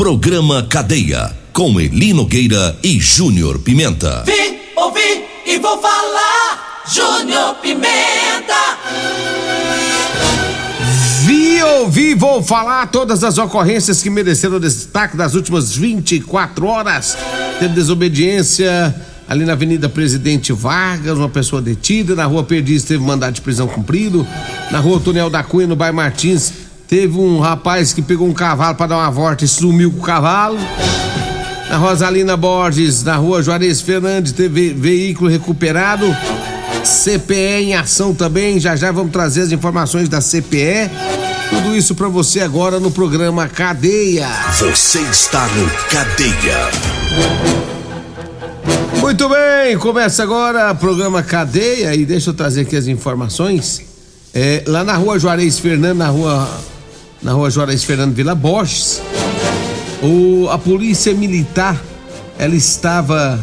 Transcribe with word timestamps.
Programa 0.00 0.62
Cadeia. 0.62 1.30
Com 1.52 1.78
Elino 1.78 2.24
Gueira 2.24 2.74
e 2.82 2.98
Júnior 2.98 3.58
Pimenta. 3.58 4.24
Vim, 4.24 4.56
ouvi 4.74 5.26
e 5.44 5.58
vou 5.58 5.78
falar. 5.78 6.84
Júnior 6.90 7.56
Pimenta. 7.56 8.78
Vi, 11.26 11.62
ouvi, 11.62 12.14
vou 12.14 12.42
falar 12.42 12.86
todas 12.86 13.22
as 13.22 13.36
ocorrências 13.36 14.02
que 14.02 14.08
mereceram 14.08 14.58
destaque 14.58 15.18
das 15.18 15.34
últimas 15.34 15.76
24 15.76 16.66
horas. 16.66 17.18
Teve 17.58 17.74
desobediência 17.74 18.94
ali 19.28 19.44
na 19.44 19.52
Avenida 19.52 19.86
Presidente 19.86 20.50
Vargas, 20.50 21.18
uma 21.18 21.28
pessoa 21.28 21.60
detida. 21.60 22.14
Na 22.14 22.24
Rua 22.24 22.42
Perdiz 22.42 22.84
teve 22.84 23.04
mandado 23.04 23.34
de 23.34 23.42
prisão 23.42 23.68
cumprido. 23.68 24.26
Na 24.70 24.78
Rua 24.78 24.98
Tunel 24.98 25.28
da 25.28 25.42
Cunha, 25.42 25.66
no 25.66 25.76
bairro 25.76 25.96
Martins, 25.96 26.69
teve 26.90 27.16
um 27.16 27.38
rapaz 27.38 27.92
que 27.92 28.02
pegou 28.02 28.26
um 28.26 28.32
cavalo 28.32 28.74
para 28.74 28.88
dar 28.88 28.96
uma 28.96 29.10
volta 29.12 29.44
e 29.44 29.48
sumiu 29.48 29.92
com 29.92 30.00
o 30.00 30.02
cavalo. 30.02 30.58
Na 31.68 31.76
Rosalina 31.76 32.36
Borges, 32.36 33.04
na 33.04 33.14
Rua 33.14 33.40
Juarez 33.40 33.80
Fernandes, 33.80 34.32
teve 34.32 34.70
veículo 34.70 35.30
recuperado. 35.30 36.04
CPE 36.82 37.62
em 37.62 37.74
ação 37.76 38.12
também. 38.12 38.58
Já 38.58 38.74
já 38.74 38.90
vamos 38.90 39.12
trazer 39.12 39.42
as 39.42 39.52
informações 39.52 40.08
da 40.08 40.20
CPE. 40.20 40.90
Tudo 41.48 41.76
isso 41.76 41.94
para 41.94 42.08
você 42.08 42.40
agora 42.40 42.80
no 42.80 42.90
programa 42.90 43.46
Cadeia. 43.46 44.26
Você 44.58 44.98
está 44.98 45.46
no 45.46 45.70
Cadeia. 45.88 46.70
Muito 49.00 49.28
bem, 49.28 49.78
começa 49.78 50.24
agora 50.24 50.72
o 50.72 50.74
programa 50.74 51.22
Cadeia 51.22 51.94
e 51.94 52.04
deixa 52.04 52.30
eu 52.30 52.34
trazer 52.34 52.62
aqui 52.62 52.74
as 52.74 52.88
informações. 52.88 53.80
É, 54.34 54.64
lá 54.66 54.82
na 54.82 54.96
rua 54.96 55.18
Juarez 55.20 55.58
Fernando, 55.58 55.98
na 55.98 56.08
rua, 56.08 56.48
na 57.22 57.32
rua 57.32 57.50
Juarez 57.50 57.84
Fernando 57.84 58.14
Vila 58.14 58.34
Borges, 58.34 59.00
o, 60.02 60.48
a 60.48 60.58
polícia 60.58 61.12
militar 61.14 61.80
ela 62.38 62.54
estava 62.54 63.38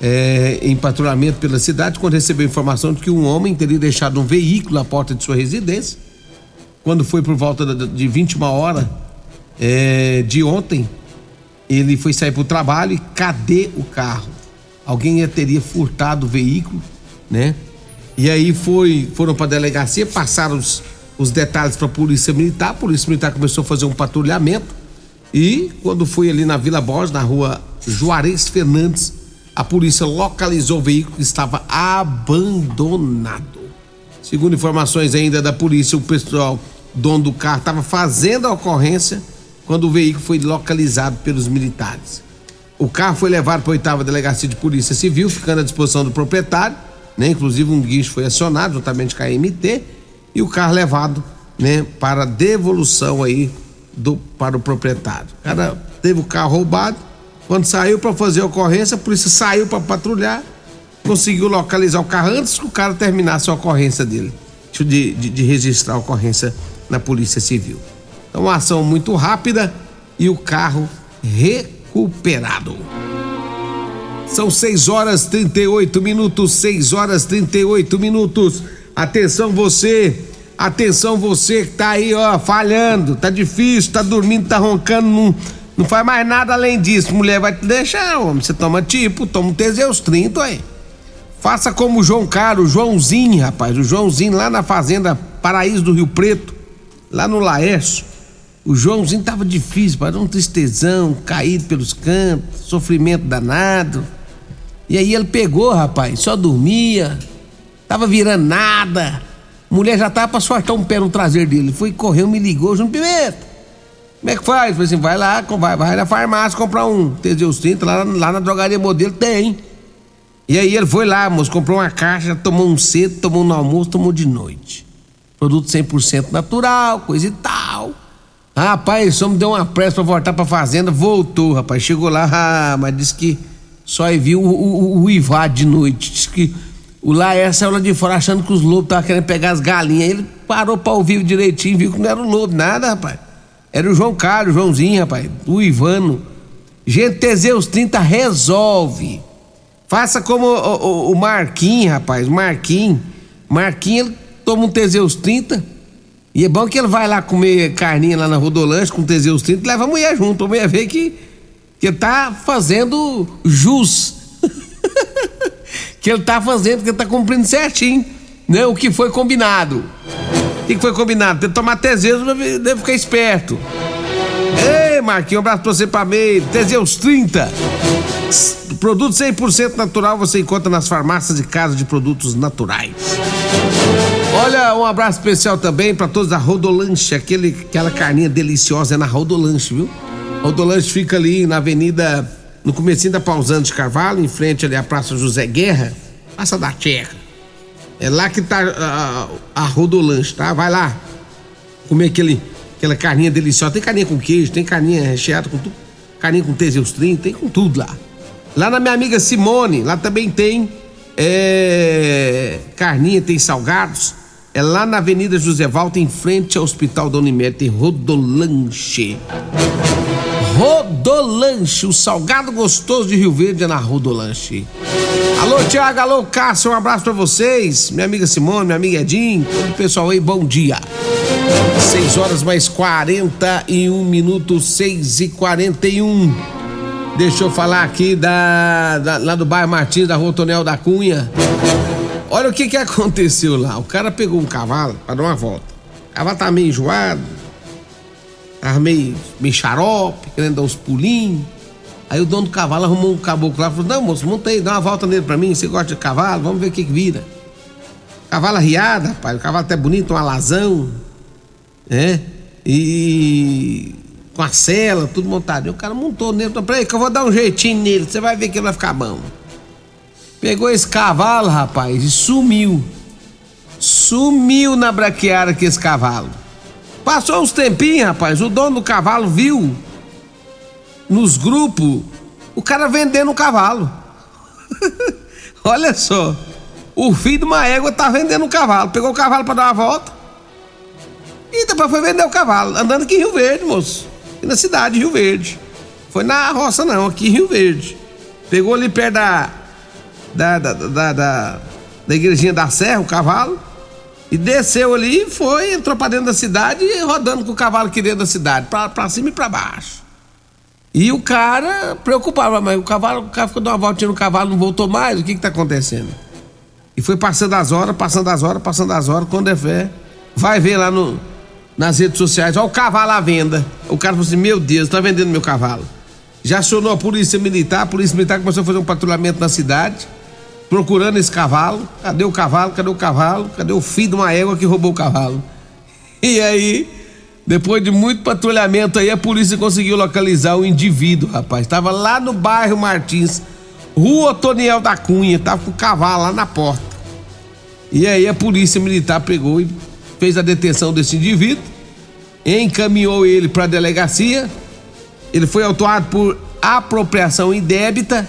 é, 0.00 0.60
em 0.62 0.76
patrulhamento 0.76 1.38
pela 1.38 1.58
cidade 1.58 1.98
quando 1.98 2.14
recebeu 2.14 2.46
informação 2.46 2.92
de 2.92 3.00
que 3.00 3.10
um 3.10 3.24
homem 3.26 3.54
teria 3.54 3.78
deixado 3.78 4.20
um 4.20 4.24
veículo 4.24 4.78
à 4.78 4.84
porta 4.84 5.14
de 5.14 5.24
sua 5.24 5.34
residência. 5.34 5.98
Quando 6.84 7.04
foi 7.04 7.20
por 7.20 7.34
volta 7.34 7.74
de 7.74 8.08
21 8.08 8.42
horas 8.42 8.86
é, 9.58 10.22
de 10.22 10.42
ontem, 10.42 10.88
ele 11.68 11.96
foi 11.96 12.12
sair 12.12 12.30
para 12.30 12.40
o 12.40 12.44
trabalho 12.44 12.92
e 12.92 12.98
cadê 13.14 13.68
o 13.76 13.82
carro? 13.82 14.28
Alguém 14.86 15.26
teria 15.28 15.60
furtado 15.60 16.26
o 16.26 16.28
veículo, 16.28 16.80
né? 17.30 17.54
E 18.16 18.30
aí 18.30 18.52
foi, 18.54 19.08
foram 19.14 19.34
para 19.34 19.46
a 19.46 19.48
delegacia, 19.48 20.06
passaram 20.06 20.56
os, 20.56 20.82
os 21.20 21.30
detalhes 21.30 21.76
para 21.76 21.84
a 21.84 21.90
polícia 21.90 22.32
militar. 22.32 22.70
A 22.70 22.74
polícia 22.74 23.06
militar 23.06 23.30
começou 23.30 23.60
a 23.60 23.64
fazer 23.64 23.84
um 23.84 23.92
patrulhamento 23.92 24.74
e 25.34 25.70
quando 25.82 26.06
foi 26.06 26.30
ali 26.30 26.46
na 26.46 26.56
Vila 26.56 26.80
Borges, 26.80 27.12
na 27.12 27.20
rua 27.20 27.60
Juarez 27.86 28.48
Fernandes, 28.48 29.12
a 29.54 29.62
polícia 29.62 30.06
localizou 30.06 30.78
o 30.78 30.82
veículo 30.82 31.16
que 31.16 31.22
estava 31.22 31.62
abandonado. 31.68 33.60
Segundo 34.22 34.54
informações 34.54 35.14
ainda 35.14 35.42
da 35.42 35.52
polícia, 35.52 35.98
o 35.98 36.00
pessoal 36.00 36.58
dono 36.94 37.24
do 37.24 37.32
carro 37.34 37.58
estava 37.58 37.82
fazendo 37.82 38.46
a 38.46 38.52
ocorrência 38.52 39.22
quando 39.66 39.88
o 39.88 39.90
veículo 39.90 40.24
foi 40.24 40.38
localizado 40.38 41.18
pelos 41.18 41.46
militares. 41.46 42.22
O 42.78 42.88
carro 42.88 43.16
foi 43.16 43.28
levado 43.28 43.60
para 43.60 43.72
a 43.72 43.74
oitava 43.74 44.02
delegacia 44.02 44.48
de 44.48 44.56
polícia 44.56 44.94
civil, 44.94 45.28
ficando 45.28 45.60
à 45.60 45.62
disposição 45.62 46.02
do 46.02 46.10
proprietário, 46.10 46.78
né? 47.16 47.28
Inclusive 47.28 47.70
um 47.70 47.82
guincho 47.82 48.10
foi 48.10 48.24
acionado 48.24 48.72
juntamente 48.72 49.14
com 49.14 49.22
a 49.22 49.28
MT 49.28 49.99
e 50.40 50.42
o 50.42 50.48
carro 50.48 50.72
levado, 50.72 51.22
né, 51.58 51.86
para 52.00 52.24
devolução 52.24 53.22
aí 53.22 53.50
do 53.94 54.16
para 54.38 54.56
o 54.56 54.60
proprietário. 54.60 55.28
O 55.40 55.44
cara 55.44 55.76
teve 56.00 56.18
o 56.18 56.24
carro 56.24 56.56
roubado, 56.56 56.96
quando 57.46 57.66
saiu 57.66 57.98
para 57.98 58.14
fazer 58.14 58.40
a 58.40 58.46
ocorrência, 58.46 58.94
a 58.94 58.98
polícia 58.98 59.28
saiu 59.28 59.66
para 59.66 59.80
patrulhar, 59.80 60.42
conseguiu 61.04 61.46
localizar 61.46 62.00
o 62.00 62.04
carro 62.04 62.30
antes 62.30 62.58
que 62.58 62.64
o 62.64 62.70
cara 62.70 62.94
terminasse 62.94 63.50
a 63.50 63.52
ocorrência 63.52 64.04
dele, 64.04 64.32
de, 64.72 65.12
de, 65.12 65.28
de 65.28 65.42
registrar 65.42 65.94
a 65.94 65.98
ocorrência 65.98 66.54
na 66.88 66.98
Polícia 66.98 67.40
Civil. 67.40 67.78
Então, 68.30 68.42
uma 68.42 68.54
ação 68.54 68.82
muito 68.82 69.14
rápida 69.14 69.74
e 70.18 70.30
o 70.30 70.36
carro 70.36 70.88
recuperado. 71.22 72.78
São 74.26 74.50
6 74.50 74.88
horas 74.88 75.26
38 75.26 76.00
minutos, 76.00 76.52
6 76.52 76.94
horas 76.94 77.24
38 77.26 77.98
minutos. 77.98 78.62
Atenção 78.96 79.50
você, 79.50 80.29
atenção 80.66 81.16
você 81.16 81.64
que 81.64 81.72
tá 81.72 81.90
aí, 81.90 82.12
ó, 82.12 82.38
falhando, 82.38 83.16
tá 83.16 83.30
difícil, 83.30 83.92
tá 83.92 84.02
dormindo, 84.02 84.46
tá 84.46 84.58
roncando, 84.58 85.08
não, 85.08 85.34
não 85.74 85.84
faz 85.86 86.04
mais 86.04 86.26
nada 86.26 86.52
além 86.52 86.78
disso. 86.78 87.14
Mulher 87.14 87.40
vai 87.40 87.54
te 87.54 87.64
deixar, 87.64 88.18
homem. 88.18 88.42
Você 88.42 88.52
toma 88.52 88.82
tipo, 88.82 89.26
toma 89.26 89.48
um 89.48 89.54
Teseus 89.54 90.00
30 90.00 90.42
aí. 90.42 90.60
Faça 91.40 91.72
como 91.72 92.00
o 92.00 92.02
João 92.02 92.26
Caro, 92.26 92.64
o 92.64 92.66
Joãozinho, 92.66 93.42
rapaz. 93.42 93.76
O 93.78 93.82
Joãozinho 93.82 94.34
lá 94.34 94.50
na 94.50 94.62
fazenda 94.62 95.14
Paraíso 95.14 95.82
do 95.82 95.94
Rio 95.94 96.06
Preto, 96.06 96.54
lá 97.10 97.26
no 97.26 97.38
Laércio. 97.38 98.04
O 98.62 98.76
Joãozinho 98.76 99.22
tava 99.22 99.46
difícil, 99.46 99.98
para 99.98 100.18
um 100.18 100.26
tristezão, 100.26 101.16
caído 101.24 101.64
pelos 101.64 101.94
cantos, 101.94 102.60
sofrimento 102.66 103.24
danado. 103.24 104.04
E 104.86 104.98
aí 104.98 105.14
ele 105.14 105.24
pegou, 105.24 105.72
rapaz, 105.72 106.20
só 106.20 106.36
dormia, 106.36 107.18
tava 107.88 108.06
virando 108.06 108.44
nada. 108.44 109.29
Mulher 109.70 109.96
já 109.96 110.10
tava 110.10 110.28
pra 110.28 110.40
sortar 110.40 110.72
um 110.74 110.82
pé 110.82 110.98
no 110.98 111.08
traseiro 111.08 111.48
dele. 111.48 111.72
Foi, 111.72 111.92
correu, 111.92 112.26
me 112.26 112.38
ligou, 112.40 112.76
João 112.76 112.90
Pimenta. 112.90 113.38
Como 114.20 114.30
é 114.30 114.36
que 114.36 114.44
faz? 114.44 114.72
Falei 114.72 114.86
assim, 114.86 114.96
vai 114.96 115.16
lá, 115.16 115.40
vai, 115.40 115.76
vai 115.76 115.96
na 115.96 116.04
farmácia 116.04 116.58
comprar 116.58 116.86
um 116.86 117.10
Teseus 117.10 117.58
30, 117.58 117.86
lá, 117.86 118.02
lá 118.02 118.32
na 118.32 118.40
drogaria 118.40 118.78
modelo 118.78 119.12
tem. 119.12 119.58
E 120.48 120.58
aí 120.58 120.76
ele 120.76 120.84
foi 120.84 121.06
lá, 121.06 121.30
moço, 121.30 121.50
comprou 121.50 121.78
uma 121.78 121.90
caixa, 121.90 122.34
tomou 122.34 122.68
um 122.68 122.76
cedo, 122.76 123.20
tomou 123.20 123.44
no 123.44 123.54
almoço, 123.54 123.88
tomou 123.88 124.12
de 124.12 124.26
noite. 124.26 124.84
Produto 125.38 125.68
100% 125.68 126.32
natural, 126.32 127.00
coisa 127.00 127.28
e 127.28 127.30
tal. 127.30 127.92
Rapaz, 128.54 129.14
só 129.14 129.28
me 129.28 129.38
deu 129.38 129.50
uma 129.50 129.64
pressa 129.64 129.94
pra 129.94 130.02
voltar 130.02 130.32
pra 130.32 130.44
fazenda, 130.44 130.90
voltou, 130.90 131.52
rapaz. 131.52 131.82
Chegou 131.82 132.08
lá, 132.08 132.28
ah, 132.30 132.76
mas 132.76 132.96
disse 132.96 133.14
que 133.14 133.38
só 133.84 134.10
viu 134.10 134.42
o, 134.42 135.02
o, 135.02 135.04
o 135.04 135.48
de 135.48 135.64
noite. 135.64 136.10
Disse 136.10 136.28
que 136.28 136.54
o 137.02 137.12
Laércio 137.12 137.60
saiu 137.60 137.72
lá 137.72 137.80
de 137.80 137.94
fora 137.94 138.14
achando 138.14 138.42
que 138.42 138.52
os 138.52 138.60
lobos 138.60 138.84
estavam 138.84 139.04
querendo 139.04 139.24
pegar 139.24 139.52
as 139.52 139.60
galinhas. 139.60 140.10
Ele 140.10 140.26
parou 140.46 140.76
pra 140.76 140.92
ouvir 140.92 141.22
direitinho, 141.22 141.78
viu 141.78 141.92
que 141.92 141.98
não 141.98 142.10
era 142.10 142.20
o 142.20 142.28
lobo, 142.28 142.54
nada, 142.54 142.88
rapaz. 142.88 143.18
Era 143.72 143.90
o 143.90 143.94
João 143.94 144.14
Carlos, 144.14 144.54
o 144.54 144.58
Joãozinho, 144.58 145.00
rapaz, 145.00 145.28
o 145.46 145.62
Ivano. 145.62 146.20
Gente, 146.86 147.16
Teseus 147.16 147.66
30 147.66 147.98
resolve. 148.00 149.20
Faça 149.88 150.20
como 150.20 150.46
o, 150.46 151.08
o, 151.08 151.12
o 151.12 151.14
Marquinhos, 151.16 151.92
rapaz, 151.92 152.28
Marquinhos. 152.28 152.98
Marquinhos, 153.48 154.08
ele 154.08 154.16
toma 154.44 154.64
um 154.64 154.68
Teseus 154.68 155.14
30. 155.14 155.64
E 156.34 156.44
é 156.44 156.48
bom 156.48 156.66
que 156.68 156.78
ele 156.78 156.86
vai 156.86 157.08
lá 157.08 157.22
comer 157.22 157.74
carninha 157.74 158.16
lá 158.16 158.28
na 158.28 158.36
Rodolanche 158.36 158.92
com 158.92 159.02
Teseus 159.02 159.42
30 159.42 159.64
e 159.64 159.66
leva 159.66 159.84
a 159.84 159.86
mulher 159.86 160.16
junto. 160.16 160.44
A 160.44 160.48
mulher 160.48 160.68
vê 160.68 160.86
que, 160.86 161.18
que 161.80 161.90
tá 161.90 162.36
fazendo 162.44 163.26
jus. 163.44 164.19
Que 166.00 166.10
ele 166.10 166.22
tá 166.22 166.40
fazendo, 166.40 166.82
que 166.82 166.90
ele 166.90 166.96
tá 166.96 167.06
cumprindo 167.06 167.46
certinho, 167.46 168.04
né? 168.48 168.66
O 168.66 168.74
que 168.74 168.90
foi 168.90 169.10
combinado. 169.10 169.84
O 170.62 170.66
que 170.66 170.78
foi 170.78 170.92
combinado? 170.92 171.40
Tem 171.40 171.48
que 171.48 171.54
tomar 171.54 171.76
Teseus, 171.76 172.24
deve 172.60 172.76
ficar 172.76 172.94
esperto. 172.94 173.58
Ei, 174.92 175.00
Marquinhos, 175.00 175.38
um 175.38 175.46
abraço 175.46 175.62
pra 175.62 175.72
você 175.72 175.86
pra 175.86 176.04
meio. 176.04 176.42
Teseus 176.46 176.96
30. 176.96 177.50
Produto 178.78 179.12
100% 179.12 179.76
natural 179.76 180.16
você 180.16 180.40
encontra 180.40 180.70
nas 180.70 180.88
farmácias 180.88 181.38
e 181.38 181.42
casas 181.42 181.76
de 181.76 181.84
produtos 181.84 182.34
naturais. 182.34 182.92
Olha, 184.42 184.74
um 184.74 184.86
abraço 184.86 185.18
especial 185.18 185.58
também 185.58 185.94
para 185.94 186.08
todos 186.08 186.30
da 186.30 186.38
Rodolanche, 186.38 187.14
aquele, 187.14 187.48
aquela 187.68 187.90
carninha 187.90 188.28
deliciosa 188.28 188.94
é 188.94 188.96
na 188.96 189.04
Rodolanche, 189.04 189.74
viu? 189.74 189.90
Rodolanche 190.42 190.88
fica 190.88 191.16
ali 191.16 191.46
na 191.46 191.58
avenida, 191.58 192.30
no 192.64 192.72
comecinho 192.72 193.12
da 193.12 193.20
Pausando 193.20 193.64
de 193.64 193.72
Carvalho, 193.72 194.22
em 194.22 194.28
frente 194.28 194.66
ali 194.66 194.76
à 194.76 194.82
Praça 194.82 195.16
José 195.16 195.46
Guerra, 195.46 195.92
Praça 196.36 196.58
da 196.58 196.72
Terra. 196.72 197.10
É 197.98 198.08
lá 198.08 198.30
que 198.30 198.40
tá 198.40 198.60
a, 198.60 199.28
a 199.54 199.66
Rodolanche, 199.66 200.34
tá? 200.34 200.52
Vai 200.54 200.70
lá 200.70 200.96
comer 201.88 202.06
aquele, 202.06 202.40
aquela 202.76 202.96
carninha 202.96 203.30
deliciosa. 203.30 203.74
Tem 203.74 203.82
carninha 203.82 204.06
com 204.06 204.18
queijo, 204.18 204.52
tem 204.52 204.64
carninha 204.64 205.02
recheada 205.02 205.48
com 205.48 205.58
tudo, 205.58 205.74
carninha 206.18 206.44
com 206.44 206.54
Teseus 206.54 206.92
30, 206.92 207.22
tem 207.22 207.32
com 207.32 207.48
tudo 207.48 207.78
lá. 207.78 207.94
Lá 208.56 208.70
na 208.70 208.80
minha 208.80 208.94
amiga 208.94 209.20
Simone, 209.20 209.82
lá 209.82 209.96
também 209.96 210.30
tem 210.30 210.70
é, 211.16 212.58
carninha, 212.76 213.20
tem 213.20 213.38
salgados. 213.38 214.14
É 214.52 214.62
lá 214.62 214.84
na 214.84 214.98
Avenida 214.98 215.38
José 215.38 215.68
Valta, 215.68 216.00
em 216.00 216.08
frente 216.08 216.58
ao 216.58 216.64
Hospital 216.64 217.08
da 217.10 217.18
Unimed, 217.18 217.56
tem 217.56 217.68
Rodolanche. 217.68 219.16
Rodolanche, 220.60 221.86
o 221.86 221.92
salgado 221.92 222.52
gostoso 222.52 223.08
de 223.08 223.16
Rio 223.16 223.32
Verde 223.32 223.64
é 223.64 223.66
na 223.66 223.78
Rodolanche. 223.78 224.66
Alô, 225.40 225.64
Tiago, 225.64 225.98
alô, 226.00 226.24
Cássio, 226.24 226.70
um 226.70 226.74
abraço 226.74 227.02
pra 227.02 227.14
vocês. 227.14 227.90
Minha 227.90 228.04
amiga 228.04 228.26
Simone, 228.26 228.66
minha 228.66 228.76
amiga 228.76 229.00
Edinho, 229.00 229.42
todo 229.42 229.70
o 229.70 229.74
pessoal 229.74 230.10
aí, 230.10 230.20
bom 230.20 230.44
dia. 230.44 230.78
6 231.78 232.18
horas 232.18 232.42
mais 232.42 232.68
41 232.68 234.04
minutos, 234.04 234.66
6 234.74 235.20
e 235.20 235.28
41 235.30 236.34
Deixa 237.16 237.44
eu 237.44 237.50
falar 237.50 237.82
aqui 237.82 238.14
da, 238.14 238.98
da, 238.98 239.16
lá 239.16 239.34
do 239.34 239.46
bairro 239.46 239.70
Martins, 239.70 240.08
da 240.08 240.16
Rua 240.16 240.34
Tonel 240.34 240.62
da 240.62 240.76
Cunha. 240.76 241.32
Olha 242.28 242.50
o 242.50 242.52
que 242.52 242.68
que 242.68 242.76
aconteceu 242.76 243.56
lá. 243.56 243.78
O 243.78 243.84
cara 243.84 244.10
pegou 244.10 244.38
um 244.38 244.44
cavalo 244.44 244.94
para 245.06 245.14
dar 245.14 245.22
uma 245.22 245.34
volta. 245.34 245.64
O 246.10 246.14
cavalo 246.14 246.36
tá 246.36 246.50
meio 246.50 246.68
enjoado, 246.68 247.20
tava 248.60 248.80
meio, 248.80 249.16
xarope, 249.52 250.30
querendo 250.30 250.56
dar 250.56 250.62
uns 250.62 250.74
pulinhos. 250.74 251.42
Aí 252.08 252.20
o 252.20 252.26
dono 252.26 252.48
do 252.48 252.50
cavalo 252.50 252.84
arrumou 252.84 253.12
um 253.12 253.18
caboclo 253.18 253.60
lá 253.60 253.68
e 253.68 253.70
falou: 253.70 253.86
Não, 253.86 254.02
moço, 254.02 254.40
aí, 254.46 254.60
dá 254.60 254.72
uma 254.72 254.80
volta 254.80 255.06
nele 255.06 255.22
pra 255.22 255.36
mim. 255.36 255.54
Você 255.54 255.68
gosta 255.68 255.94
de 255.94 255.96
cavalo? 255.96 256.42
Vamos 256.42 256.60
ver 256.60 256.66
o 256.66 256.72
que 256.72 256.84
que 256.84 256.92
vira. 256.92 257.24
Cavalo 258.28 258.56
arriado, 258.56 259.08
rapaz. 259.08 259.36
O 259.36 259.40
cavalo 259.40 259.64
até 259.64 259.76
bonito, 259.76 260.12
um 260.12 260.16
alazão. 260.16 260.90
Né? 261.88 262.20
E 262.66 263.94
com 264.34 264.42
a 264.42 264.48
cela, 264.48 265.06
tudo 265.06 265.28
montado. 265.28 265.66
E 265.66 265.70
o 265.70 265.74
cara 265.74 265.94
montou 265.94 266.32
nele. 266.32 266.50
Falei, 266.50 266.66
peraí, 266.66 266.86
que 266.86 266.94
eu 266.94 266.98
vou 266.98 267.10
dar 267.10 267.24
um 267.24 267.32
jeitinho 267.32 267.82
nele. 267.82 268.06
Você 268.08 268.20
vai 268.20 268.36
ver 268.36 268.48
que 268.48 268.58
ele 268.58 268.64
vai 268.64 268.72
ficar 268.72 268.92
bom. 268.92 269.20
Pegou 270.40 270.70
esse 270.70 270.88
cavalo, 270.88 271.48
rapaz, 271.48 272.02
e 272.02 272.10
sumiu. 272.10 272.82
Sumiu 273.78 274.74
na 274.74 274.90
braquiária 274.90 275.54
que 275.54 275.64
esse 275.64 275.78
cavalo. 275.78 276.30
Passou 277.04 277.42
uns 277.42 277.52
tempinhos, 277.52 278.08
rapaz. 278.08 278.40
O 278.40 278.48
dono 278.48 278.76
do 278.76 278.82
cavalo 278.82 279.28
viu 279.28 279.74
nos 281.08 281.36
grupos 281.36 282.02
o 282.54 282.62
cara 282.62 282.88
vendendo 282.88 283.30
o 283.30 283.34
cavalo. 283.34 283.90
Olha 285.64 285.94
só. 285.94 286.36
O 286.94 287.14
filho 287.14 287.38
de 287.38 287.44
uma 287.44 287.66
égua 287.66 287.90
tá 287.92 288.10
vendendo 288.10 288.44
o 288.44 288.48
cavalo. 288.48 288.90
Pegou 288.90 289.10
o 289.10 289.14
cavalo 289.14 289.44
para 289.44 289.54
dar 289.54 289.64
uma 289.66 289.72
volta. 289.72 290.12
E 291.52 291.66
depois 291.66 291.90
foi 291.90 292.00
vender 292.00 292.24
o 292.24 292.30
cavalo. 292.30 292.76
Andando 292.76 293.02
aqui 293.02 293.14
em 293.14 293.18
Rio 293.18 293.32
Verde, 293.32 293.64
moço. 293.64 294.06
E 294.42 294.46
na 294.46 294.56
cidade 294.56 294.94
de 294.94 295.00
Rio 295.00 295.10
Verde. 295.10 295.58
Foi 296.10 296.24
na 296.24 296.50
roça, 296.50 296.84
não, 296.84 297.06
aqui 297.06 297.28
em 297.28 297.30
Rio 297.30 297.48
Verde. 297.48 297.96
Pegou 298.48 298.74
ali 298.74 298.88
perto 298.88 299.14
da, 299.14 299.50
da, 300.34 300.58
da, 300.58 301.12
da, 301.12 301.60
da 302.06 302.14
igrejinha 302.14 302.52
da 302.52 302.68
Serra, 302.68 303.00
o 303.00 303.04
cavalo, 303.04 303.58
e 304.30 304.38
desceu 304.38 304.94
ali 304.94 305.22
e 305.22 305.30
foi, 305.30 305.74
entrou 305.74 305.96
pra 305.96 306.08
dentro 306.08 306.26
da 306.26 306.34
cidade 306.34 306.84
rodando 307.02 307.44
com 307.44 307.52
o 307.52 307.56
cavalo 307.56 307.88
aqui 307.88 308.00
dentro 308.00 308.20
da 308.20 308.26
cidade, 308.26 308.66
pra, 308.68 308.88
pra 308.88 309.08
cima 309.08 309.28
e 309.28 309.32
pra 309.32 309.48
baixo. 309.48 310.02
E 310.92 311.12
o 311.12 311.20
cara 311.20 311.96
preocupava, 311.96 312.60
mas 312.60 312.78
o 312.78 312.82
cavalo, 312.82 313.26
o 313.26 313.28
cara 313.30 313.48
ficou 313.48 313.62
dando 313.62 313.74
uma 313.74 313.78
voltinha 313.78 314.08
no 314.08 314.14
cavalo, 314.14 314.50
não 314.50 314.58
voltou 314.58 314.88
mais, 314.88 315.20
o 315.20 315.24
que 315.24 315.34
que 315.34 315.40
tá 315.40 315.48
acontecendo? 315.48 316.08
E 316.96 317.02
foi 317.02 317.16
passando 317.16 317.54
as 317.54 317.72
horas, 317.72 317.96
passando 317.96 318.28
as 318.28 318.42
horas, 318.42 318.62
passando 318.62 318.92
as 318.92 319.08
horas, 319.08 319.28
quando 319.28 319.48
é 319.48 319.56
fé, 319.56 319.90
vai 320.36 320.60
ver 320.60 320.76
lá 320.76 320.90
no, 320.90 321.18
nas 321.78 321.98
redes 321.98 322.18
sociais, 322.18 322.56
ó 322.56 322.66
o 322.66 322.70
cavalo 322.70 323.12
à 323.12 323.20
venda. 323.20 323.64
O 323.88 323.96
cara 323.96 324.14
falou 324.14 324.26
assim, 324.26 324.36
meu 324.36 324.60
Deus, 324.60 324.88
tá 324.88 325.00
vendendo 325.00 325.28
meu 325.28 325.40
cavalo. 325.40 325.84
Já 326.42 326.58
acionou 326.58 326.92
a 326.92 326.96
polícia 326.96 327.38
militar, 327.38 327.82
a 327.82 327.86
polícia 327.86 328.16
militar 328.16 328.38
começou 328.38 328.62
a 328.62 328.66
fazer 328.66 328.78
um 328.78 328.84
patrulhamento 328.84 329.40
na 329.40 329.48
cidade, 329.48 330.08
procurando 330.70 331.18
esse 331.18 331.30
cavalo. 331.30 331.86
Cadê 332.00 332.24
o 332.24 332.30
cavalo? 332.30 332.72
Cadê 332.72 332.88
o 332.88 332.94
cavalo? 332.94 333.50
Cadê 333.56 333.72
o 333.72 333.80
filho 333.80 334.10
de 334.10 334.14
uma 334.14 334.32
égua 334.32 334.56
que 334.56 334.64
roubou 334.64 334.92
o 334.92 334.94
cavalo? 334.94 335.42
E 336.22 336.38
aí, 336.38 336.86
depois 337.46 337.82
de 337.82 337.90
muito 337.90 338.22
patrulhamento 338.22 338.98
aí, 338.98 339.08
a 339.08 339.16
polícia 339.16 339.56
conseguiu 339.56 339.96
localizar 339.96 340.54
o 340.54 340.66
indivíduo, 340.66 341.30
rapaz. 341.30 341.62
Estava 341.62 341.90
lá 341.90 342.20
no 342.20 342.34
bairro 342.34 342.76
Martins, 342.76 343.40
Rua 343.96 344.34
Toniel 344.34 344.82
da 344.82 344.98
Cunha, 344.98 345.38
tava 345.38 345.64
com 345.64 345.70
o 345.70 345.74
cavalo 345.74 346.24
lá 346.24 346.32
na 346.34 346.44
porta. 346.44 346.82
E 347.90 348.06
aí 348.06 348.28
a 348.28 348.34
polícia 348.34 348.78
militar 348.78 349.22
pegou 349.22 349.62
e 349.62 349.68
fez 350.18 350.36
a 350.36 350.42
detenção 350.42 350.92
desse 350.92 351.16
indivíduo, 351.16 351.64
encaminhou 352.44 353.24
ele 353.24 353.48
para 353.48 353.64
a 353.64 353.66
delegacia. 353.66 354.46
Ele 355.32 355.46
foi 355.46 355.62
autuado 355.62 356.04
por 356.10 356.36
apropriação 356.60 357.54
indébita 357.54 358.28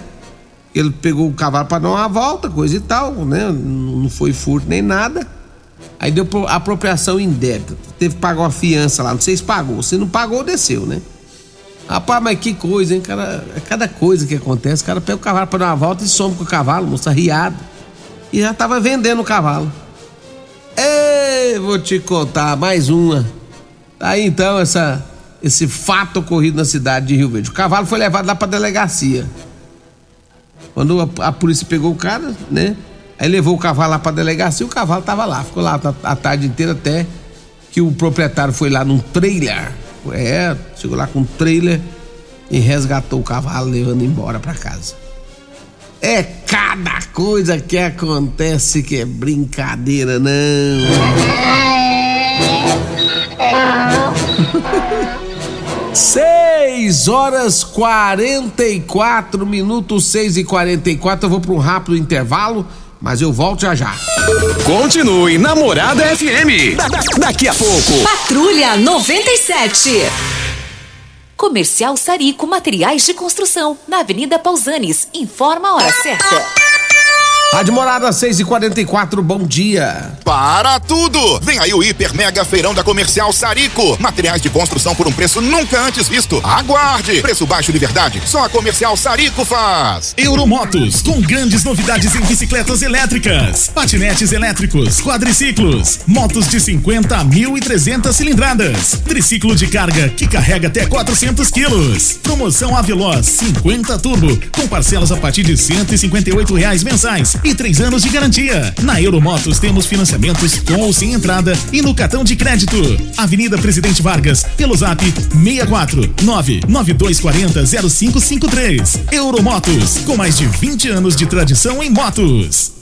ele 0.74 0.90
pegou 0.90 1.28
o 1.28 1.32
cavalo 1.32 1.66
para 1.66 1.78
dar 1.78 1.90
uma 1.90 2.08
volta, 2.08 2.48
coisa 2.48 2.76
e 2.76 2.80
tal, 2.80 3.12
né? 3.24 3.50
Não 3.50 4.08
foi 4.08 4.32
furto 4.32 4.68
nem 4.68 4.80
nada. 4.80 5.26
Aí 5.98 6.10
deu 6.10 6.26
apropriação 6.48 7.20
indébita. 7.20 7.76
Teve 7.98 8.14
que 8.14 8.20
pagar 8.20 8.40
uma 8.40 8.50
fiança 8.50 9.02
lá. 9.02 9.12
Não 9.12 9.20
sei 9.20 9.36
se 9.36 9.42
pagou. 9.42 9.82
Se 9.82 9.96
não 9.96 10.08
pagou, 10.08 10.42
desceu, 10.42 10.86
né? 10.86 11.00
Rapaz, 11.88 12.22
mas 12.22 12.38
que 12.38 12.54
coisa, 12.54 12.94
hein, 12.94 13.00
cara? 13.00 13.44
É 13.54 13.60
cada 13.60 13.86
coisa 13.86 14.26
que 14.26 14.34
acontece. 14.34 14.82
O 14.82 14.86
cara 14.86 15.00
pega 15.00 15.16
o 15.16 15.20
cavalo 15.20 15.46
para 15.46 15.58
dar 15.58 15.66
uma 15.66 15.76
volta 15.76 16.04
e 16.04 16.08
some 16.08 16.34
com 16.34 16.44
o 16.44 16.46
cavalo, 16.46 16.86
moça, 16.86 17.10
riado. 17.10 17.56
E 18.32 18.40
já 18.40 18.54
tava 18.54 18.80
vendendo 18.80 19.20
o 19.20 19.24
cavalo. 19.24 19.70
Ei, 20.76 21.58
vou 21.58 21.78
te 21.78 22.00
contar 22.00 22.56
mais 22.56 22.88
uma. 22.88 23.26
Aí 24.00 24.24
então, 24.24 24.58
essa, 24.58 25.04
esse 25.42 25.68
fato 25.68 26.20
ocorrido 26.20 26.56
na 26.56 26.64
cidade 26.64 27.06
de 27.06 27.16
Rio 27.16 27.28
Verde. 27.28 27.50
O 27.50 27.52
cavalo 27.52 27.86
foi 27.86 27.98
levado 27.98 28.26
lá 28.26 28.34
pra 28.34 28.48
delegacia. 28.48 29.26
Quando 30.74 31.00
a, 31.00 31.26
a, 31.26 31.32
polícia 31.32 31.66
pegou 31.66 31.92
o 31.92 31.96
cara, 31.96 32.34
né? 32.50 32.76
Aí 33.18 33.28
levou 33.28 33.54
o 33.54 33.58
cavalo 33.58 33.90
lá 33.90 33.98
pra 33.98 34.10
delegacia 34.10 34.66
o 34.66 34.68
cavalo 34.68 35.02
tava 35.02 35.24
lá. 35.24 35.44
Ficou 35.44 35.62
lá 35.62 35.80
a, 35.82 36.12
a 36.12 36.16
tarde 36.16 36.46
inteira 36.46 36.72
até 36.72 37.06
que 37.70 37.80
o 37.80 37.92
proprietário 37.92 38.52
foi 38.52 38.70
lá 38.70 38.84
num 38.84 38.98
trailer. 38.98 39.72
É, 40.12 40.56
chegou 40.76 40.96
lá 40.96 41.06
com 41.06 41.20
um 41.20 41.24
trailer 41.24 41.80
e 42.50 42.58
resgatou 42.58 43.20
o 43.20 43.22
cavalo, 43.22 43.70
levando 43.70 44.04
embora 44.04 44.40
para 44.40 44.54
casa. 44.54 44.94
É 46.00 46.22
cada 46.22 47.00
coisa 47.12 47.60
que 47.60 47.78
acontece 47.78 48.82
que 48.82 48.96
é 48.96 49.04
brincadeira, 49.04 50.18
não. 50.18 50.32
6 56.72 57.08
horas 57.08 57.62
44 57.64 59.44
minutos, 59.44 60.06
6 60.06 60.38
e 60.38 60.44
44 60.44 61.26
Eu 61.26 61.30
vou 61.30 61.38
para 61.38 61.52
um 61.52 61.58
rápido 61.58 61.98
intervalo, 61.98 62.66
mas 62.98 63.20
eu 63.20 63.30
volto 63.30 63.60
já 63.60 63.74
já. 63.74 63.94
Continue 64.64 65.36
Namorada 65.36 66.02
FM. 66.16 66.74
Da, 66.74 66.88
da, 66.88 67.00
daqui 67.18 67.46
a 67.46 67.54
pouco. 67.54 68.02
Patrulha 68.02 68.78
97. 68.78 69.90
Comercial 71.36 71.94
Sarico 71.98 72.46
Materiais 72.46 73.04
de 73.04 73.12
Construção, 73.12 73.76
na 73.86 73.98
Avenida 73.98 74.38
Pausanes. 74.38 75.08
Informa 75.12 75.68
a 75.68 75.74
hora 75.74 75.92
certa. 75.92 76.61
Rádio 77.52 77.74
Morada 77.74 78.10
6 78.10 78.40
e 78.40 78.44
44 78.46 79.22
bom 79.22 79.46
dia. 79.46 80.12
Para 80.24 80.80
tudo! 80.80 81.38
Vem 81.40 81.58
aí 81.58 81.74
o 81.74 81.82
Hiper 81.82 82.14
Mega 82.14 82.46
Feirão 82.46 82.72
da 82.72 82.82
Comercial 82.82 83.30
Sarico. 83.30 83.98
Materiais 84.00 84.40
de 84.40 84.48
construção 84.48 84.94
por 84.94 85.06
um 85.06 85.12
preço 85.12 85.42
nunca 85.42 85.78
antes 85.82 86.08
visto. 86.08 86.40
Aguarde! 86.42 87.20
Preço 87.20 87.46
baixo 87.46 87.70
de 87.70 87.78
verdade. 87.78 88.22
Só 88.24 88.46
a 88.46 88.48
Comercial 88.48 88.96
Sarico 88.96 89.44
faz. 89.44 90.14
Euromotos, 90.16 91.02
com 91.02 91.20
grandes 91.20 91.62
novidades 91.62 92.14
em 92.14 92.22
bicicletas 92.22 92.80
elétricas, 92.80 93.68
patinetes 93.68 94.32
elétricos, 94.32 95.02
quadriciclos, 95.02 96.00
motos 96.06 96.48
de 96.48 96.58
50 96.58 97.14
a 97.14 97.22
1.300 97.22 98.12
cilindradas, 98.14 99.02
triciclo 99.06 99.54
de 99.54 99.66
carga 99.66 100.08
que 100.08 100.26
carrega 100.26 100.68
até 100.68 100.86
400 100.86 101.50
quilos. 101.50 102.12
Promoção 102.22 102.74
Aveloz 102.74 103.26
50 103.26 103.98
Turbo, 103.98 104.40
com 104.50 104.66
parcelas 104.66 105.12
a 105.12 105.18
partir 105.18 105.42
de 105.42 105.54
158 105.54 106.54
reais 106.54 106.82
mensais 106.82 107.41
e 107.44 107.54
três 107.54 107.80
anos 107.80 108.02
de 108.02 108.08
garantia. 108.08 108.74
Na 108.82 109.00
Euromotos 109.00 109.58
temos 109.58 109.86
financiamentos 109.86 110.58
com 110.60 110.80
ou 110.80 110.92
sem 110.92 111.12
entrada 111.12 111.52
e 111.72 111.82
no 111.82 111.94
cartão 111.94 112.24
de 112.24 112.36
crédito. 112.36 112.76
Avenida 113.16 113.58
Presidente 113.58 114.02
Vargas, 114.02 114.44
pelo 114.56 114.76
zap 114.76 115.04
64 115.04 116.14
99240 116.22 117.64
0553. 117.64 119.00
Euromotos, 119.12 119.98
com 120.04 120.16
mais 120.16 120.36
de 120.36 120.46
20 120.46 120.88
anos 120.88 121.16
de 121.16 121.26
tradição 121.26 121.82
em 121.82 121.90
motos. 121.90 122.81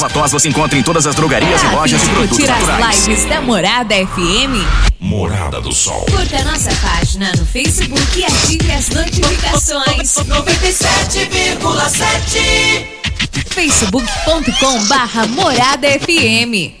tos 0.09 0.31
você 0.31 0.49
encontra 0.49 0.77
em 0.77 0.83
todas 0.83 1.07
as 1.07 1.15
drogarias 1.15 1.63
e 1.63 1.67
lojas 1.67 2.01
de 2.01 2.09
produtos 2.09 2.37
Curtir 2.37 2.51
naturais. 2.51 2.99
as 2.99 3.07
lives 3.07 3.25
da 3.25 3.41
Morada 3.41 3.95
FM? 3.95 4.63
Morada 4.99 5.61
do 5.61 5.71
Sol. 5.73 6.05
Curta 6.11 6.43
nossa 6.43 6.71
página 6.75 7.31
no 7.37 7.45
Facebook 7.45 8.19
e 8.19 8.25
ative 8.25 8.71
as 8.71 8.89
notificações. 8.89 10.13
97,7 10.13 12.85
facebook.com 13.49 14.85
barra 14.87 15.25
Morada 15.27 15.87
FM. 15.87 16.80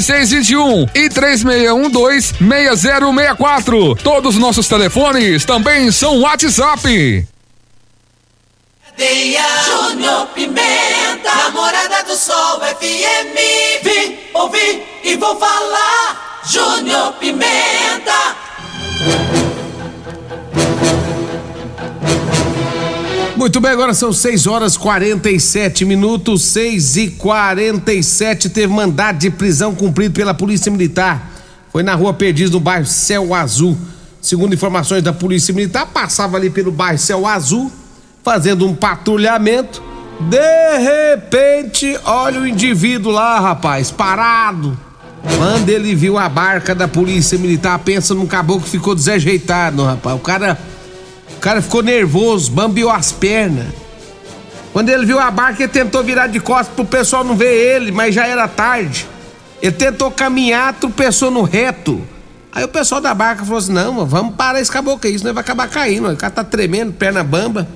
3621 0.00 0.88
e 0.94 1.08
3612 1.10 2.34
6064. 2.38 3.94
Todos 3.96 4.36
os 4.36 4.40
nossos 4.40 4.66
telefones 4.66 5.44
também 5.44 5.92
são 5.92 6.20
WhatsApp. 6.20 7.26
Cadeia 8.86 9.42
Júnior 9.64 10.26
Pimenta, 10.28 11.34
namorada 11.44 12.04
do 12.04 12.16
Sol 12.16 12.60
FM. 12.60 13.82
Vim, 13.82 14.18
ouvi 14.32 14.82
e 15.04 15.14
vou 15.16 15.38
falar. 15.38 16.40
Júnior 16.46 17.12
Pimenta. 17.14 18.36
Muito 23.42 23.60
bem, 23.60 23.72
agora 23.72 23.92
são 23.92 24.12
6 24.12 24.46
horas 24.46 24.76
47 24.76 25.84
minutos, 25.84 26.42
6 26.42 26.96
e 26.96 27.08
47 27.08 28.48
Teve 28.48 28.72
mandado 28.72 29.18
de 29.18 29.30
prisão 29.30 29.74
cumprido 29.74 30.14
pela 30.14 30.32
Polícia 30.32 30.70
Militar. 30.70 31.28
Foi 31.72 31.82
na 31.82 31.92
rua 31.96 32.14
Perdiz, 32.14 32.52
no 32.52 32.60
bairro 32.60 32.86
Céu 32.86 33.34
Azul. 33.34 33.76
Segundo 34.20 34.54
informações 34.54 35.02
da 35.02 35.12
Polícia 35.12 35.52
Militar, 35.52 35.86
passava 35.86 36.36
ali 36.36 36.50
pelo 36.50 36.70
bairro 36.70 36.98
Céu 37.00 37.26
Azul, 37.26 37.68
fazendo 38.22 38.64
um 38.64 38.76
patrulhamento. 38.76 39.82
De 40.20 40.78
repente, 40.78 41.98
olha 42.04 42.42
o 42.42 42.46
indivíduo 42.46 43.10
lá, 43.10 43.40
rapaz, 43.40 43.90
parado. 43.90 44.78
Quando 45.36 45.68
ele 45.68 45.96
viu 45.96 46.16
a 46.16 46.28
barca 46.28 46.76
da 46.76 46.86
Polícia 46.86 47.36
Militar, 47.36 47.76
pensa 47.80 48.14
num 48.14 48.24
caboclo 48.24 48.62
que 48.62 48.70
ficou 48.70 48.94
desajeitado, 48.94 49.82
rapaz. 49.82 50.14
O 50.14 50.20
cara. 50.20 50.71
Cara 51.42 51.60
ficou 51.60 51.82
nervoso, 51.82 52.52
bambiou 52.52 52.88
as 52.88 53.10
pernas. 53.10 53.66
Quando 54.72 54.88
ele 54.90 55.04
viu 55.04 55.18
a 55.18 55.28
barca, 55.28 55.64
ele 55.64 55.72
tentou 55.72 56.02
virar 56.04 56.28
de 56.28 56.38
costas 56.38 56.68
pro 56.68 56.84
pessoal 56.84 57.24
não 57.24 57.34
ver 57.34 57.52
ele, 57.52 57.90
mas 57.90 58.14
já 58.14 58.28
era 58.28 58.46
tarde. 58.46 59.08
Ele 59.60 59.72
tentou 59.72 60.08
caminhar, 60.08 60.72
tropeçou 60.74 61.32
no 61.32 61.42
reto. 61.42 62.00
Aí 62.52 62.62
o 62.62 62.68
pessoal 62.68 63.00
da 63.00 63.12
barca 63.12 63.44
falou 63.44 63.58
assim: 63.58 63.72
não, 63.72 64.06
vamos 64.06 64.36
parar 64.36 64.60
esse 64.60 64.70
caboclo 64.70 65.02
senão 65.02 65.30
ele 65.30 65.32
vai 65.32 65.42
acabar 65.42 65.68
caindo. 65.68 66.08
O 66.08 66.16
cara 66.16 66.32
tá 66.32 66.44
tremendo, 66.44 66.92
perna 66.92 67.24
bamba. 67.24 67.66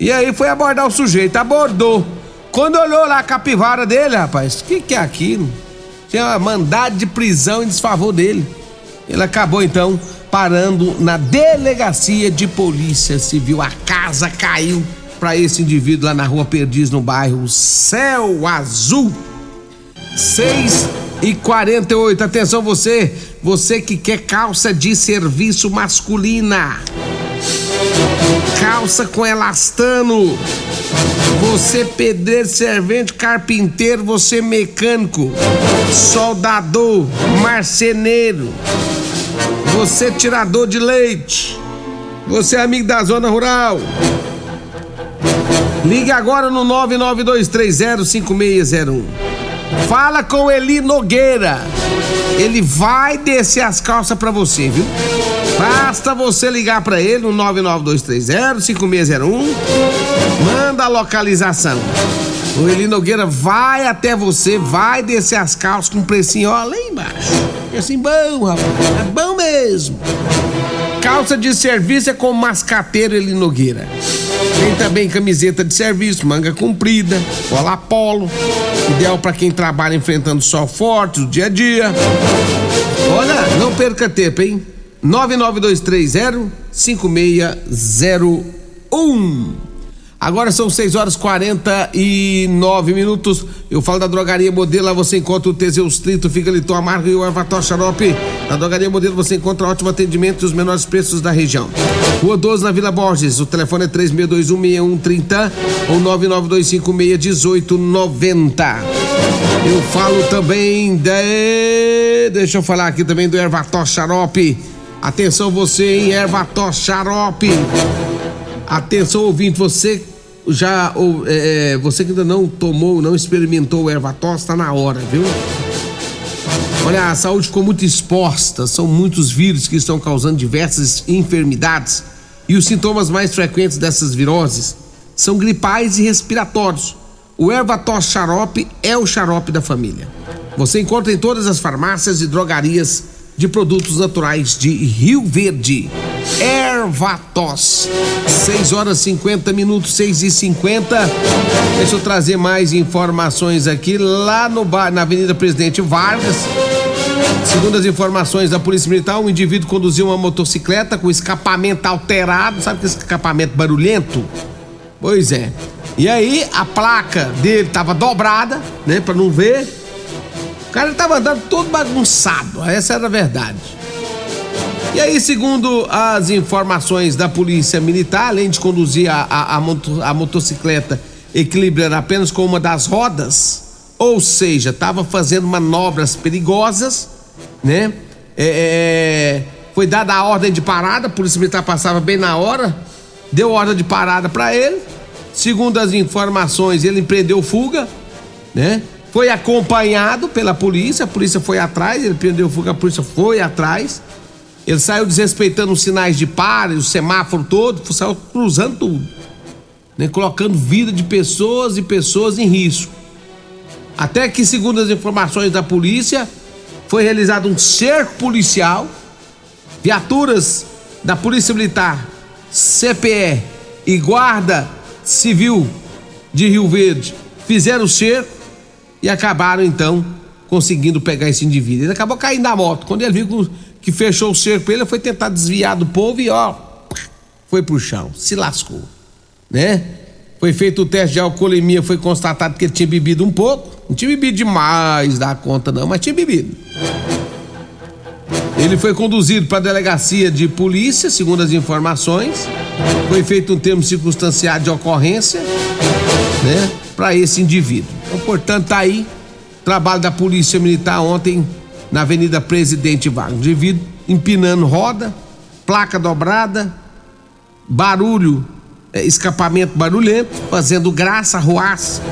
E 0.00 0.10
aí 0.10 0.32
foi 0.32 0.48
abordar 0.48 0.84
o 0.84 0.90
sujeito, 0.90 1.36
abordou. 1.36 2.04
Quando 2.50 2.80
olhou 2.80 3.06
lá 3.06 3.20
a 3.20 3.22
capivara 3.22 3.86
dele, 3.86 4.16
rapaz, 4.16 4.60
o 4.60 4.64
que, 4.64 4.80
que 4.80 4.94
é 4.94 4.98
aquilo? 4.98 5.48
Tinha 6.08 6.36
mandado 6.40 6.96
de 6.96 7.06
prisão 7.06 7.62
em 7.62 7.68
desfavor 7.68 8.12
dele. 8.12 8.44
Ele 9.08 9.22
acabou 9.22 9.62
então 9.62 10.00
parando 10.30 10.96
na 11.00 11.16
delegacia 11.16 12.30
de 12.30 12.46
polícia 12.46 13.18
civil. 13.18 13.60
A 13.62 13.70
casa 13.84 14.30
caiu 14.30 14.82
para 15.18 15.36
esse 15.36 15.62
indivíduo 15.62 16.06
lá 16.06 16.14
na 16.14 16.24
rua 16.24 16.44
Perdiz, 16.44 16.90
no 16.90 17.00
bairro 17.00 17.48
Céu 17.48 18.46
Azul. 18.46 19.12
6 20.16 20.88
e 21.22 21.34
48. 21.34 22.24
Atenção, 22.24 22.62
você, 22.62 23.12
você 23.42 23.80
que 23.80 23.96
quer 23.96 24.18
calça 24.22 24.72
de 24.72 24.94
serviço 24.94 25.70
masculina. 25.70 26.80
Calça 28.60 29.06
com 29.06 29.24
elastano. 29.24 30.38
Você 31.40 31.84
pedreiro, 31.84 32.48
servente, 32.48 33.14
carpinteiro, 33.14 34.02
você 34.02 34.42
mecânico, 34.42 35.30
soldador, 35.92 37.06
marceneiro, 37.40 38.52
você 39.78 40.10
tirador 40.10 40.66
de 40.66 40.80
leite, 40.80 41.56
você 42.26 42.56
é 42.56 42.62
amigo 42.62 42.88
da 42.88 43.04
zona 43.04 43.30
rural. 43.30 43.78
Ligue 45.84 46.10
agora 46.10 46.50
no 46.50 46.64
992305601. 46.64 49.04
Fala 49.88 50.24
com 50.24 50.50
Eli 50.50 50.80
Nogueira. 50.80 51.60
Ele 52.36 52.60
vai 52.60 53.18
descer 53.18 53.60
as 53.60 53.80
calças 53.80 54.18
pra 54.18 54.32
você, 54.32 54.68
viu? 54.68 54.84
Basta 55.56 56.12
você 56.12 56.50
ligar 56.50 56.82
pra 56.82 57.00
ele 57.00 57.22
no 57.22 57.32
992305601. 57.32 59.54
Manda 60.44 60.86
a 60.86 60.88
localização. 60.88 61.78
O 62.60 62.68
Eli 62.68 62.88
Nogueira 62.88 63.26
vai 63.26 63.86
até 63.86 64.16
você, 64.16 64.58
vai 64.58 65.04
descer 65.04 65.36
as 65.36 65.54
calças 65.54 65.88
com 65.88 66.00
um 66.00 66.04
precinho, 66.04 66.50
ó, 66.50 66.64
lá 66.64 66.76
embaixo. 66.76 67.57
É 67.78 67.80
assim, 67.80 67.96
bom, 67.96 68.42
rapaz. 68.42 68.66
É 69.00 69.04
bom 69.04 69.36
mesmo. 69.36 69.96
Calça 71.00 71.36
de 71.36 71.54
serviço 71.54 72.10
é 72.10 72.12
com 72.12 72.32
mascateiro 72.32 73.14
Eli 73.14 73.32
Nogueira. 73.32 73.86
Tem 74.58 74.74
também 74.74 75.08
camiseta 75.08 75.62
de 75.62 75.72
serviço, 75.72 76.26
manga 76.26 76.52
comprida, 76.52 77.16
cola 77.48 77.76
polo, 77.76 78.28
ideal 78.90 79.16
para 79.16 79.32
quem 79.32 79.52
trabalha 79.52 79.94
enfrentando 79.94 80.42
sol 80.42 80.66
forte 80.66 81.20
no 81.20 81.28
dia 81.28 81.46
a 81.46 81.48
dia. 81.48 81.94
Olha, 83.16 83.46
não 83.60 83.72
perca 83.72 84.08
tempo, 84.08 84.42
hein? 84.42 84.60
99230 85.00 86.48
5601. 86.72 89.67
Agora 90.20 90.50
são 90.50 90.68
6 90.68 90.96
horas 90.96 91.14
49 91.14 92.92
minutos. 92.92 93.46
Eu 93.70 93.80
falo 93.80 94.00
da 94.00 94.08
drogaria 94.08 94.50
modelo. 94.50 94.86
Lá 94.86 94.92
você 94.92 95.18
encontra 95.18 95.48
o 95.48 95.54
Teseus 95.54 96.00
30, 96.00 96.28
Figaliton 96.28 96.74
Amargo 96.74 97.08
e 97.08 97.14
o 97.14 97.24
Ervator 97.24 97.62
Xarope. 97.62 98.16
Na 98.50 98.56
drogaria 98.56 98.90
modelo 98.90 99.14
você 99.14 99.36
encontra 99.36 99.68
ótimo 99.68 99.90
atendimento 99.90 100.42
e 100.42 100.46
os 100.46 100.52
menores 100.52 100.84
preços 100.84 101.20
da 101.20 101.30
região. 101.30 101.70
Rua 102.20 102.36
12 102.36 102.64
na 102.64 102.72
Vila 102.72 102.90
Borges. 102.90 103.38
O 103.38 103.46
telefone 103.46 103.84
é 103.84 103.88
36216130 103.88 105.52
ou 105.88 106.00
992561890. 106.00 108.78
Eu 109.70 109.80
falo 109.82 110.20
também 110.24 110.96
de. 110.96 112.30
Deixa 112.32 112.58
eu 112.58 112.62
falar 112.62 112.88
aqui 112.88 113.04
também 113.04 113.28
do 113.28 113.36
Ervator 113.36 113.86
Xarope. 113.86 114.58
Atenção 115.00 115.48
você, 115.48 115.84
hein? 115.84 116.10
Ervator 116.10 116.72
Xarope. 116.72 117.52
Atenção, 118.68 119.22
ouvinte, 119.22 119.58
você 119.58 120.02
já, 120.46 120.92
ou, 120.94 121.24
é, 121.26 121.78
você 121.78 122.04
que 122.04 122.10
ainda 122.10 122.24
não 122.24 122.46
tomou, 122.46 123.00
não 123.00 123.14
experimentou 123.14 123.84
o 123.84 123.90
Ervatos, 123.90 124.42
está 124.42 124.54
na 124.54 124.72
hora, 124.74 125.00
viu? 125.10 125.22
Olha, 126.86 127.10
a 127.10 127.14
saúde 127.14 127.46
ficou 127.46 127.62
muito 127.62 127.82
exposta, 127.82 128.66
são 128.66 128.86
muitos 128.86 129.30
vírus 129.30 129.66
que 129.66 129.76
estão 129.76 129.98
causando 129.98 130.36
diversas 130.36 131.02
enfermidades 131.08 132.04
e 132.46 132.56
os 132.56 132.66
sintomas 132.66 133.08
mais 133.08 133.34
frequentes 133.34 133.78
dessas 133.78 134.14
viroses 134.14 134.76
são 135.16 135.38
gripais 135.38 135.98
e 135.98 136.02
respiratórios. 136.02 136.94
O 137.38 137.50
Ervatos 137.50 138.06
Xarope 138.06 138.68
é 138.82 138.96
o 138.96 139.06
xarope 139.06 139.50
da 139.50 139.62
família. 139.62 140.08
Você 140.56 140.80
encontra 140.80 141.12
em 141.12 141.18
todas 141.18 141.46
as 141.46 141.58
farmácias 141.58 142.20
e 142.20 142.26
drogarias 142.26 143.04
de 143.38 143.46
produtos 143.46 143.98
naturais 143.98 144.58
de 144.58 144.68
Rio 144.68 145.24
Verde. 145.24 145.88
Ervatos. 146.40 147.88
6 148.26 148.72
horas 148.72 148.98
50 148.98 149.52
minutos, 149.52 149.94
6 149.94 150.24
e 150.24 150.30
50 150.30 151.10
Deixa 151.78 151.94
eu 151.94 152.00
trazer 152.00 152.36
mais 152.36 152.72
informações 152.72 153.68
aqui. 153.68 153.96
Lá 153.96 154.48
no 154.48 154.64
bar, 154.64 154.90
na 154.90 155.02
Avenida 155.02 155.34
Presidente 155.36 155.80
Vargas. 155.80 156.36
Segundo 157.44 157.78
as 157.78 157.84
informações 157.84 158.50
da 158.50 158.58
Polícia 158.58 158.90
Militar, 158.90 159.20
um 159.20 159.30
indivíduo 159.30 159.68
conduziu 159.68 160.08
uma 160.08 160.18
motocicleta 160.18 160.98
com 160.98 161.08
escapamento 161.08 161.86
alterado. 161.86 162.60
Sabe 162.60 162.80
que 162.80 162.86
escapamento 162.86 163.56
barulhento? 163.56 164.24
Pois 165.00 165.30
é. 165.30 165.52
E 165.96 166.08
aí 166.08 166.44
a 166.52 166.64
placa 166.64 167.26
dele 167.40 167.68
tava 167.68 167.94
dobrada, 167.94 168.60
né, 168.84 169.00
para 169.00 169.14
não 169.14 169.30
ver. 169.30 169.66
O 170.68 170.70
cara 170.70 170.92
tava 170.94 171.16
andando 171.16 171.48
todo 171.48 171.70
bagunçado. 171.70 172.62
Essa 172.62 172.94
era 172.94 173.06
a 173.06 173.08
verdade. 173.10 173.58
E 174.94 175.00
aí, 175.00 175.20
segundo 175.20 175.86
as 175.88 176.28
informações 176.30 177.14
da 177.14 177.28
polícia 177.28 177.80
militar, 177.80 178.28
além 178.28 178.50
de 178.50 178.58
conduzir 178.58 179.10
a, 179.10 179.26
a, 179.30 179.56
a, 179.56 179.60
moto, 179.60 180.02
a 180.02 180.12
motocicleta 180.12 181.00
equilibrando 181.34 181.94
apenas 181.94 182.30
com 182.30 182.44
uma 182.44 182.58
das 182.58 182.86
rodas, 182.86 183.64
ou 183.98 184.20
seja, 184.20 184.70
estava 184.70 185.04
fazendo 185.04 185.46
manobras 185.46 186.16
perigosas, 186.16 187.08
né? 187.62 187.92
É, 188.36 188.46
é, 188.46 189.42
foi 189.74 189.86
dada 189.86 190.14
a 190.14 190.24
ordem 190.24 190.52
de 190.52 190.60
parada, 190.60 191.06
a 191.06 191.10
polícia 191.10 191.38
militar 191.38 191.62
passava 191.62 192.00
bem 192.00 192.16
na 192.16 192.36
hora, 192.36 192.76
deu 193.30 193.52
ordem 193.52 193.76
de 193.76 193.84
parada 193.84 194.28
para 194.28 194.54
ele. 194.54 194.78
Segundo 195.32 195.78
as 195.78 195.92
informações, 195.92 196.82
ele 196.82 197.00
empreendeu 197.00 197.42
fuga, 197.42 197.86
né? 198.54 198.82
Foi 199.12 199.28
acompanhado 199.30 200.28
pela 200.28 200.52
polícia, 200.52 201.04
a 201.04 201.08
polícia 201.08 201.40
foi 201.40 201.58
atrás, 201.58 202.04
ele 202.04 202.12
empreendeu 202.12 202.50
fuga, 202.50 202.72
a 202.72 202.74
polícia 202.74 203.02
foi 203.02 203.40
atrás. 203.40 204.02
Ele 204.66 204.78
saiu 204.78 205.06
desrespeitando 205.06 205.72
os 205.72 205.80
sinais 205.80 206.18
de 206.18 206.26
pare, 206.26 206.74
o 206.74 206.82
semáforo 206.82 207.42
todo, 207.48 207.92
saiu 207.92 208.14
cruzando 208.14 208.76
tudo, 208.76 209.08
né? 209.96 210.08
colocando 210.08 210.58
vida 210.58 210.92
de 210.92 211.02
pessoas 211.02 211.78
e 211.78 211.82
pessoas 211.82 212.38
em 212.38 212.46
risco. 212.46 212.92
Até 213.96 214.28
que, 214.28 214.44
segundo 214.44 214.80
as 214.80 214.90
informações 214.90 215.50
da 215.50 215.62
polícia, 215.62 216.28
foi 216.86 217.02
realizado 217.02 217.48
um 217.48 217.56
cerco 217.56 218.14
policial, 218.16 218.86
viaturas 219.82 220.66
da 221.02 221.16
Polícia 221.16 221.54
Militar, 221.54 222.06
CPE 222.50 223.42
e 223.86 223.98
Guarda 223.98 224.68
Civil 225.02 225.68
de 226.32 226.48
Rio 226.48 226.68
Verde 226.68 227.14
fizeram 227.46 227.84
o 227.84 227.88
cerco 227.88 228.37
e 229.02 229.08
acabaram 229.08 229.62
então 229.62 230.04
conseguindo 230.48 231.00
pegar 231.00 231.28
esse 231.28 231.44
indivíduo. 231.44 231.84
Ele 231.84 231.92
acabou 231.92 232.16
caindo 232.16 232.42
da 232.42 232.56
moto. 232.56 232.86
Quando 232.86 233.02
ele 233.02 233.12
viu 233.12 233.48
que 233.80 233.92
fechou 233.92 234.30
o 234.30 234.34
cerco 234.34 234.72
ele, 234.72 234.84
foi 234.84 234.98
tentar 234.98 235.28
desviar 235.28 235.76
do 235.76 235.86
povo 235.86 236.20
e 236.20 236.28
ó, 236.30 236.54
foi 237.46 237.62
pro 237.62 237.78
chão, 237.78 238.10
se 238.14 238.34
lascou, 238.34 238.82
né? 239.50 239.84
Foi 240.38 240.52
feito 240.52 240.82
o 240.82 240.86
teste 240.86 241.14
de 241.14 241.20
alcoolemia, 241.20 241.82
foi 241.82 241.98
constatado 241.98 242.56
que 242.56 242.64
ele 242.66 242.72
tinha 242.72 242.86
bebido 242.86 243.24
um 243.24 243.32
pouco. 243.32 243.76
Não 243.88 243.96
tinha 243.96 244.08
bebido 244.08 244.36
demais 244.36 245.18
da 245.18 245.34
conta, 245.34 245.72
não, 245.72 245.86
mas 245.86 246.00
tinha 246.00 246.14
bebido. 246.14 246.56
Ele 248.58 248.76
foi 248.76 248.92
conduzido 248.92 249.46
para 249.46 249.58
a 249.58 249.60
delegacia 249.60 250.30
de 250.30 250.48
polícia, 250.48 251.08
segundo 251.08 251.42
as 251.42 251.52
informações. 251.52 252.48
Foi 253.08 253.22
feito 253.22 253.54
um 253.54 253.58
termo 253.58 253.82
circunstanciado 253.82 254.64
de 254.64 254.70
ocorrência, 254.70 255.40
né, 255.40 256.70
para 256.96 257.14
esse 257.14 257.40
indivíduo. 257.40 257.90
Então, 258.06 258.18
portanto, 258.20 258.66
tá 258.66 258.78
aí 258.78 259.06
trabalho 259.64 260.00
da 260.00 260.10
Polícia 260.10 260.58
Militar 260.58 261.00
ontem 261.00 261.46
na 261.92 262.00
Avenida 262.00 262.40
Presidente 262.40 263.08
Vargas. 263.08 263.38
Indivíduo 263.38 263.86
empinando 264.08 264.66
roda, 264.66 265.14
placa 265.66 265.98
dobrada, 265.98 266.74
barulho, 267.68 268.44
é, 268.92 269.04
escapamento 269.04 269.76
barulhento, 269.76 270.30
fazendo 270.50 270.90
graça, 270.90 271.38
ruaça. 271.38 272.02